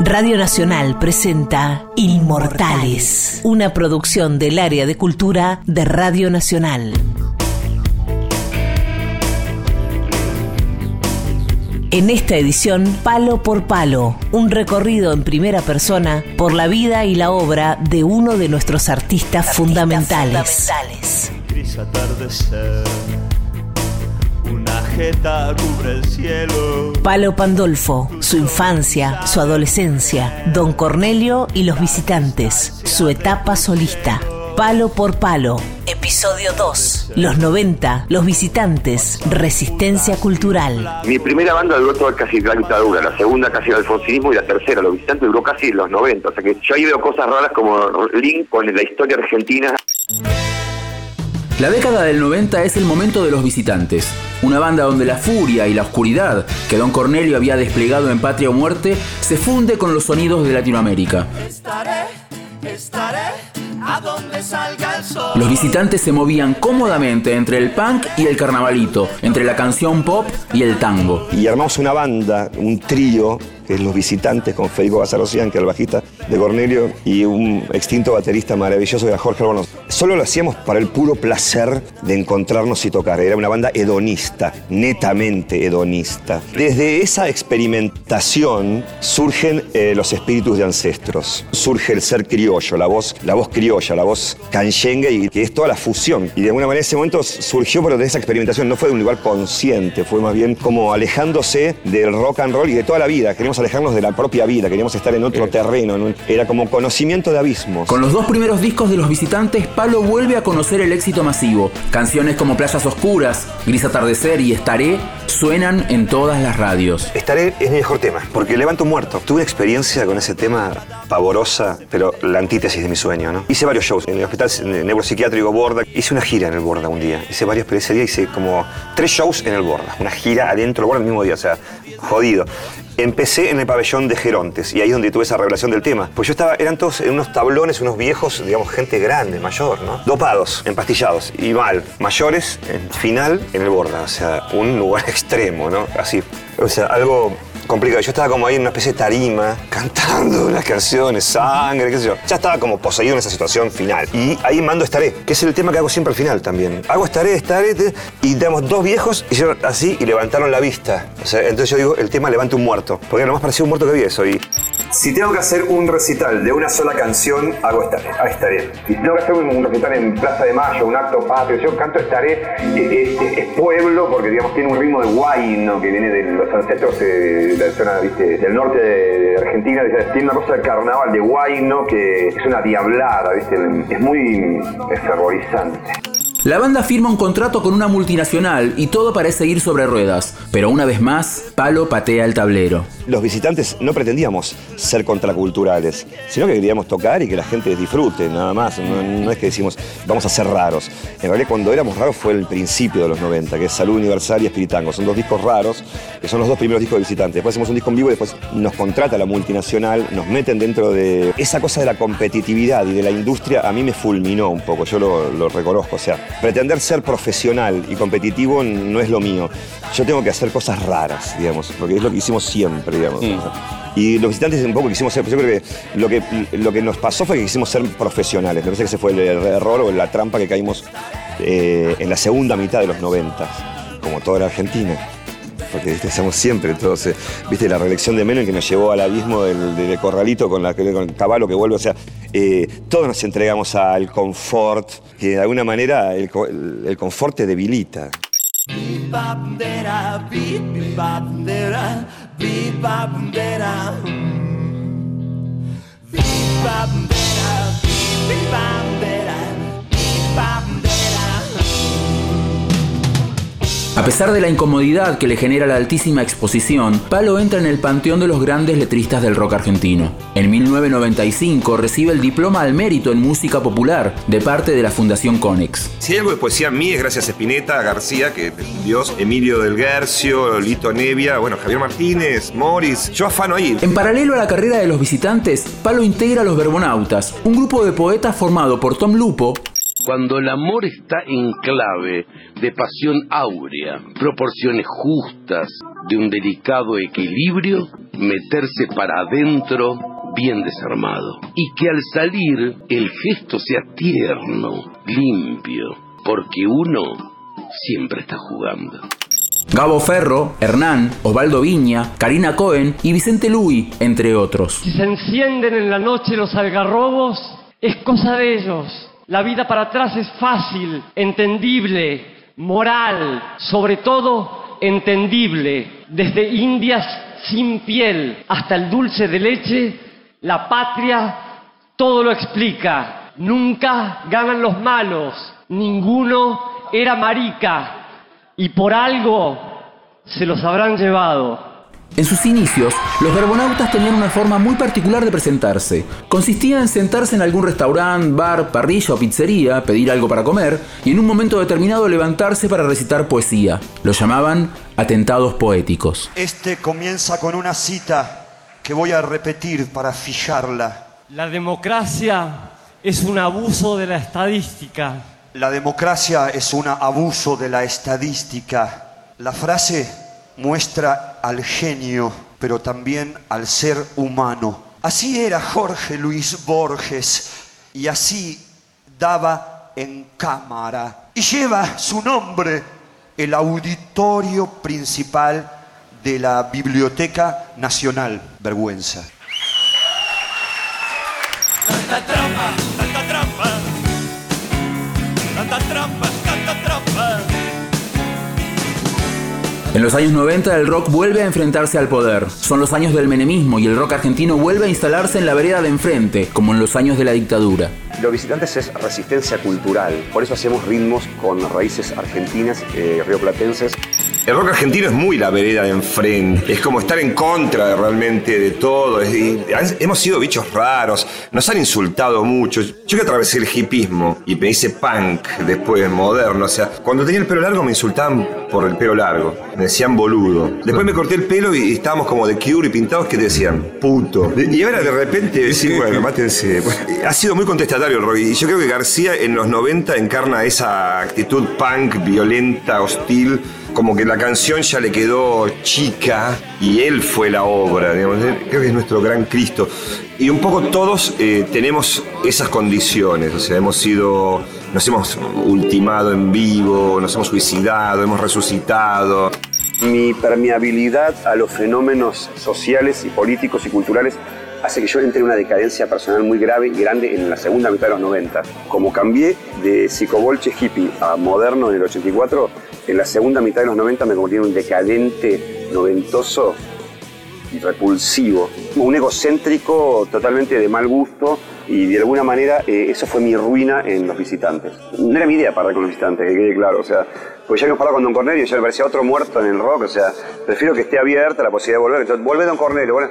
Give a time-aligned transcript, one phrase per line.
[0.00, 6.92] Radio Nacional presenta Inmortales, una producción del área de cultura de Radio Nacional.
[11.90, 17.14] En esta edición, Palo por Palo, un recorrido en primera persona por la vida y
[17.14, 20.70] la obra de uno de nuestros artistas, fundamentales.
[21.50, 23.17] Una
[24.98, 26.92] jeta cubre el cielo.
[27.04, 34.20] Palo Pandolfo, su infancia, su adolescencia, Don Cornelio y los visitantes, su etapa solista.
[34.56, 37.12] Palo por Palo, episodio 2.
[37.14, 41.02] Los 90, los visitantes, resistencia cultural.
[41.04, 44.42] Mi primera banda duró toda casi la dictadura, la segunda casi el alfonsinismo y la
[44.44, 46.28] tercera, los visitantes, duró casi los 90.
[46.28, 47.78] O sea que yo ahí veo cosas raras como
[48.14, 49.76] link con la historia argentina.
[51.60, 54.08] La década del 90 es el momento de los visitantes,
[54.42, 58.50] una banda donde la furia y la oscuridad que Don Cornelio había desplegado en Patria
[58.50, 61.26] o Muerte se funde con los sonidos de Latinoamérica.
[63.88, 65.32] A donde salga el sol.
[65.36, 70.26] Los visitantes se movían cómodamente entre el punk y el carnavalito, entre la canción pop
[70.52, 71.26] y el tango.
[71.32, 75.64] Y armamos una banda, un trío que es Los Visitantes, con Federico Bazarocian, que era
[75.64, 79.68] el bajista de Cornelio, y un extinto baterista maravilloso que era Jorge Albornoz.
[79.88, 83.20] Solo lo hacíamos para el puro placer de encontrarnos y tocar.
[83.20, 86.40] Era una banda hedonista, netamente hedonista.
[86.54, 91.44] Desde esa experimentación surgen eh, los espíritus de ancestros.
[91.50, 95.52] Surge el ser criollo, la voz, la voz criolla, la voz canchengue, y que es
[95.52, 96.30] toda la fusión.
[96.36, 99.00] Y de alguna manera ese momento surgió, pero de esa experimentación no fue de un
[99.00, 103.06] lugar consciente, fue más bien como alejándose del rock and roll y de toda la
[103.06, 103.34] vida.
[103.34, 105.96] Queríamos alejarnos de la propia vida, queríamos estar en otro terreno,
[106.28, 107.88] era como conocimiento de abismos.
[107.88, 111.70] Con los dos primeros discos de los visitantes, Palo vuelve a conocer el éxito masivo.
[111.90, 117.10] Canciones como Playas Oscuras, Gris Atardecer y Estaré suenan en todas las radios.
[117.14, 119.20] Estaré es mi mejor tema, porque levanto un muerto.
[119.24, 120.72] Tuve experiencia con ese tema
[121.08, 123.44] pavorosa, pero la antítesis de mi sueño, ¿no?
[123.48, 125.82] Hice varios shows en el hospital neuropsiquiátrico Borda.
[125.94, 127.22] Hice una gira en el Borda un día.
[127.28, 129.94] Hice varios, pero ese día hice como tres shows en el Borda.
[130.00, 131.58] Una gira adentro del Borda el mismo día, o sea,
[131.98, 132.46] jodido.
[132.96, 136.10] Empecé en el pabellón de Gerontes y ahí es donde tuve esa revelación del tema.
[136.14, 139.98] Pues yo estaba, eran todos en unos tablones, unos viejos, digamos, gente grande, mayor, ¿no?
[140.06, 141.84] Dopados, empastillados y mal.
[141.98, 144.00] Mayores, en final, en el Borda.
[144.00, 145.86] O sea, un lugar extremo, ¿no?
[145.96, 146.22] Así.
[146.56, 147.36] O sea, algo
[147.68, 148.00] complicado.
[148.00, 152.06] Yo estaba como ahí en una especie de tarima, cantando las canciones, sangre, qué sé
[152.06, 152.16] yo.
[152.26, 154.08] Ya estaba como poseído en esa situación final.
[154.12, 156.82] Y ahí mando Estaré, que es el tema que hago siempre al final también.
[156.88, 157.76] Hago Estaré, Estaré,
[158.22, 161.06] y damos dos viejos, hicieron así y levantaron la vista.
[161.18, 162.98] Entonces yo digo, el tema levanta un muerto.
[163.08, 164.26] Porque lo más parecido a un muerto que había eso.
[164.26, 164.40] Y
[164.90, 168.10] si tengo que hacer un recital de una sola canción, hago Estaré.
[168.18, 168.70] Ah, estaré.
[168.86, 171.98] Si tengo que hacer un recital en Plaza de Mayo, un acto patrio, yo canto
[171.98, 175.80] Estaré, eh, eh, es, pueblo porque digamos tiene un ritmo de guay, ¿no?
[175.80, 178.38] que viene de los ancestros de la zona ¿viste?
[178.38, 179.82] del norte de Argentina.
[180.12, 183.56] Tiene una cosa de carnaval de guayno que es una diablada, ¿viste?
[183.90, 184.60] es muy
[185.04, 185.97] fervorizante.
[186.44, 190.70] La banda firma un contrato con una multinacional y todo parece ir sobre ruedas, pero
[190.70, 192.84] una vez más, Palo patea el tablero.
[193.08, 198.28] Los visitantes no pretendíamos ser contraculturales, sino que queríamos tocar y que la gente disfrute,
[198.28, 198.78] nada más.
[198.78, 199.76] No, es que decimos,
[200.06, 200.88] vamos a ser raros.
[201.20, 204.40] En realidad, cuando éramos raros fue el principio de los 90, que es Salud Universal
[204.42, 204.92] y Espiritango.
[204.92, 205.82] Son dos discos raros,
[206.20, 207.34] que son los dos primeros discos de visitantes.
[207.34, 210.92] Después hacemos un disco en vivo y después nos contrata la multinacional, nos meten dentro
[210.92, 213.68] de esa cosa de la competitividad y de la industria.
[213.68, 215.96] A mí me fulminó un poco, yo lo, lo reconozco.
[215.96, 219.50] O sea, pretender ser profesional y competitivo no es lo mío.
[219.94, 223.22] Yo tengo que hacer cosas raras, digamos, porque es lo que hicimos siempre, digamos.
[223.22, 223.38] Mm.
[223.96, 226.22] Y los visitantes un poco quisimos ser, yo creo que lo, que
[226.52, 228.62] lo que nos pasó fue que quisimos ser profesionales.
[228.64, 230.84] Me parece que ese fue el error o la trampa que caímos
[231.40, 235.17] eh, en la segunda mitad de los 90, como toda la Argentina
[235.72, 236.10] porque ¿viste?
[236.10, 237.16] somos siempre entonces,
[237.50, 240.86] viste la reelección de Menem que nos llevó al abismo del, corralito con, la, con
[240.86, 241.94] el caballo que vuelve, o sea,
[242.32, 246.30] eh, todos nos entregamos al confort, que de alguna manera el,
[246.86, 248.10] el, confort te debilita.
[263.98, 267.80] A pesar de la incomodidad que le genera la altísima exposición, Palo entra en el
[267.80, 270.12] panteón de los grandes letristas del rock argentino.
[270.36, 275.38] En 1995 recibe el diploma al mérito en música popular de parte de la Fundación
[275.38, 275.90] Conex.
[275.98, 278.52] Si hay algo de poesía mí es gracias a Spinetta, a García, que
[278.84, 283.10] Dios, Emilio del Guercio, Lito Nevia, bueno, Javier Martínez, Morris.
[283.10, 283.76] Yo afano ahí.
[283.80, 287.90] En paralelo a la carrera de los visitantes, Palo integra los Verbonautas, un grupo de
[287.90, 289.54] poetas formado por Tom Lupo,
[290.08, 292.24] cuando el amor está en clave
[292.62, 295.68] de pasión áurea, proporciones justas,
[296.08, 299.98] de un delicado equilibrio, meterse para adentro
[300.34, 301.40] bien desarmado.
[301.54, 305.94] Y que al salir el gesto sea tierno, limpio,
[306.24, 307.02] porque uno
[307.86, 309.00] siempre está jugando.
[309.74, 314.72] Gabo Ferro, Hernán, Osvaldo Viña, Karina Cohen y Vicente Luis, entre otros.
[314.82, 317.38] Si se encienden en la noche los algarrobos,
[317.82, 319.07] es cosa de ellos.
[319.28, 326.04] La vida para atrás es fácil, entendible, moral, sobre todo entendible.
[326.08, 327.06] Desde indias
[327.44, 330.00] sin piel hasta el dulce de leche,
[330.40, 331.34] la patria
[331.94, 333.32] todo lo explica.
[333.36, 335.34] Nunca ganan los malos,
[335.68, 337.90] ninguno era marica
[338.56, 339.58] y por algo
[340.24, 341.67] se los habrán llevado.
[342.16, 346.04] En sus inicios, los verbonautas tenían una forma muy particular de presentarse.
[346.28, 351.12] Consistía en sentarse en algún restaurante, bar, parrilla o pizzería, pedir algo para comer y
[351.12, 353.78] en un momento determinado levantarse para recitar poesía.
[354.02, 356.28] Lo llamaban atentados poéticos.
[356.34, 358.46] Este comienza con una cita
[358.82, 361.06] que voy a repetir para fijarla.
[361.30, 362.70] La democracia
[363.02, 365.22] es un abuso de la estadística.
[365.54, 369.04] La democracia es un abuso de la estadística.
[369.38, 370.27] La frase
[370.58, 374.84] muestra al genio, pero también al ser humano.
[375.00, 377.50] Así era Jorge Luis Borges
[377.94, 378.62] y así
[379.18, 381.30] daba en cámara.
[381.34, 382.82] Y lleva su nombre
[383.36, 385.70] el auditorio principal
[386.22, 388.40] de la Biblioteca Nacional.
[388.58, 389.24] Vergüenza.
[399.94, 402.50] En los años 90 el rock vuelve a enfrentarse al poder.
[402.50, 405.80] Son los años del menemismo y el rock argentino vuelve a instalarse en la vereda
[405.80, 407.90] de enfrente, como en los años de la dictadura.
[408.20, 413.94] Los visitantes es resistencia cultural, por eso hacemos ritmos con raíces argentinas, eh, rioplatenses.
[414.48, 418.58] El rock argentino es muy la vereda de enfrente, es como estar en contra realmente
[418.58, 419.20] de todo.
[419.20, 422.80] hemos sido bichos raros, nos han insultado mucho.
[422.80, 426.64] Yo que atravesé el hipismo y me hice punk después, moderno.
[426.64, 430.16] O sea, cuando tenía el pelo largo me insultaban por el pelo largo, me decían
[430.16, 430.78] boludo.
[430.82, 434.54] Después me corté el pelo y, estábamos como de Cure y pintados que decían puto.
[434.56, 436.82] Y ahora de repente decís, bueno, mátense.
[437.22, 440.64] Ha sido muy contestatario el rock y yo creo que García en los 90 encarna
[440.64, 443.60] esa actitud punk, violenta, hostil
[443.92, 448.86] como que la canción ya le quedó chica y él fue la obra, creo que
[448.86, 449.88] es nuestro gran Cristo.
[450.38, 454.62] Y un poco todos eh, tenemos esas condiciones, o sea, hemos sido,
[454.92, 459.50] nos hemos ultimado en vivo, nos hemos suicidado, hemos resucitado.
[460.02, 464.34] Mi permeabilidad a los fenómenos sociales y políticos y culturales
[464.82, 467.90] hace que yo entre en una decadencia personal muy grave y grande en la segunda
[467.90, 468.62] mitad de los 90.
[468.88, 472.70] Como cambié de psicobolche hippie a moderno en el 84,
[473.06, 476.74] en la segunda mitad de los 90 me convertí en un decadente noventoso
[477.72, 483.40] y repulsivo, un egocéntrico totalmente de mal gusto y de alguna manera eh, eso fue
[483.40, 484.92] mi ruina en los visitantes.
[485.18, 487.26] No era mi idea parar con los visitantes, que quede claro, o sea,
[487.66, 490.02] pues ya hemos parado con Don Cornelio, ya me parecía otro muerto en el rock,
[490.02, 490.32] o sea,
[490.66, 493.30] prefiero que esté abierta la posibilidad de volver, entonces vuelve Don Cornelio, bueno,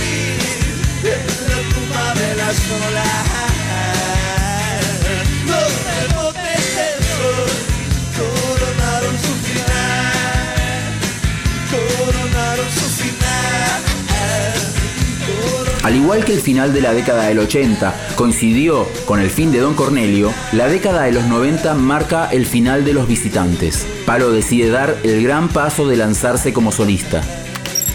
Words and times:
igual 16.11 16.25
que 16.25 16.33
el 16.33 16.41
final 16.41 16.73
de 16.73 16.81
la 16.81 16.93
década 16.93 17.27
del 17.27 17.39
80 17.39 17.95
coincidió 18.15 18.85
con 19.05 19.21
el 19.21 19.29
fin 19.29 19.49
de 19.53 19.59
Don 19.59 19.75
Cornelio, 19.75 20.33
la 20.51 20.67
década 20.67 21.03
de 21.03 21.13
los 21.13 21.23
90 21.23 21.73
marca 21.75 22.27
el 22.29 22.45
final 22.45 22.83
de 22.83 22.91
los 22.91 23.07
visitantes. 23.07 23.87
Palo 24.05 24.29
decide 24.29 24.69
dar 24.69 24.97
el 25.03 25.23
gran 25.23 25.47
paso 25.47 25.87
de 25.87 25.95
lanzarse 25.95 26.51
como 26.51 26.73
solista. 26.73 27.21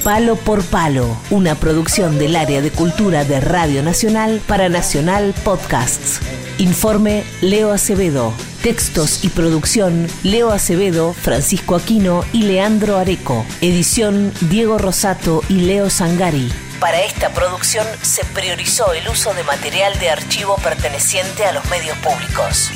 Palo 0.02 0.36
por 0.36 0.64
Palo, 0.64 1.14
una 1.28 1.56
producción 1.56 2.18
del 2.18 2.36
área 2.36 2.62
de 2.62 2.70
cultura 2.70 3.26
de 3.26 3.38
Radio 3.38 3.82
Nacional 3.82 4.40
para 4.46 4.70
Nacional 4.70 5.34
Podcasts. 5.44 6.20
Informe 6.56 7.22
Leo 7.42 7.70
Acevedo. 7.70 8.32
Textos 8.62 9.26
y 9.26 9.28
producción 9.28 10.06
Leo 10.22 10.52
Acevedo, 10.52 11.12
Francisco 11.12 11.76
Aquino 11.76 12.24
y 12.32 12.44
Leandro 12.44 12.96
Areco. 12.96 13.44
Edición 13.60 14.32
Diego 14.48 14.78
Rosato 14.78 15.42
y 15.50 15.60
Leo 15.60 15.90
Sangari. 15.90 16.50
Para 16.80 17.00
esta 17.00 17.30
producción 17.30 17.86
se 18.02 18.24
priorizó 18.26 18.92
el 18.92 19.08
uso 19.08 19.32
de 19.32 19.42
material 19.44 19.98
de 19.98 20.10
archivo 20.10 20.56
perteneciente 20.56 21.46
a 21.46 21.52
los 21.52 21.64
medios 21.70 21.96
públicos. 21.98 22.70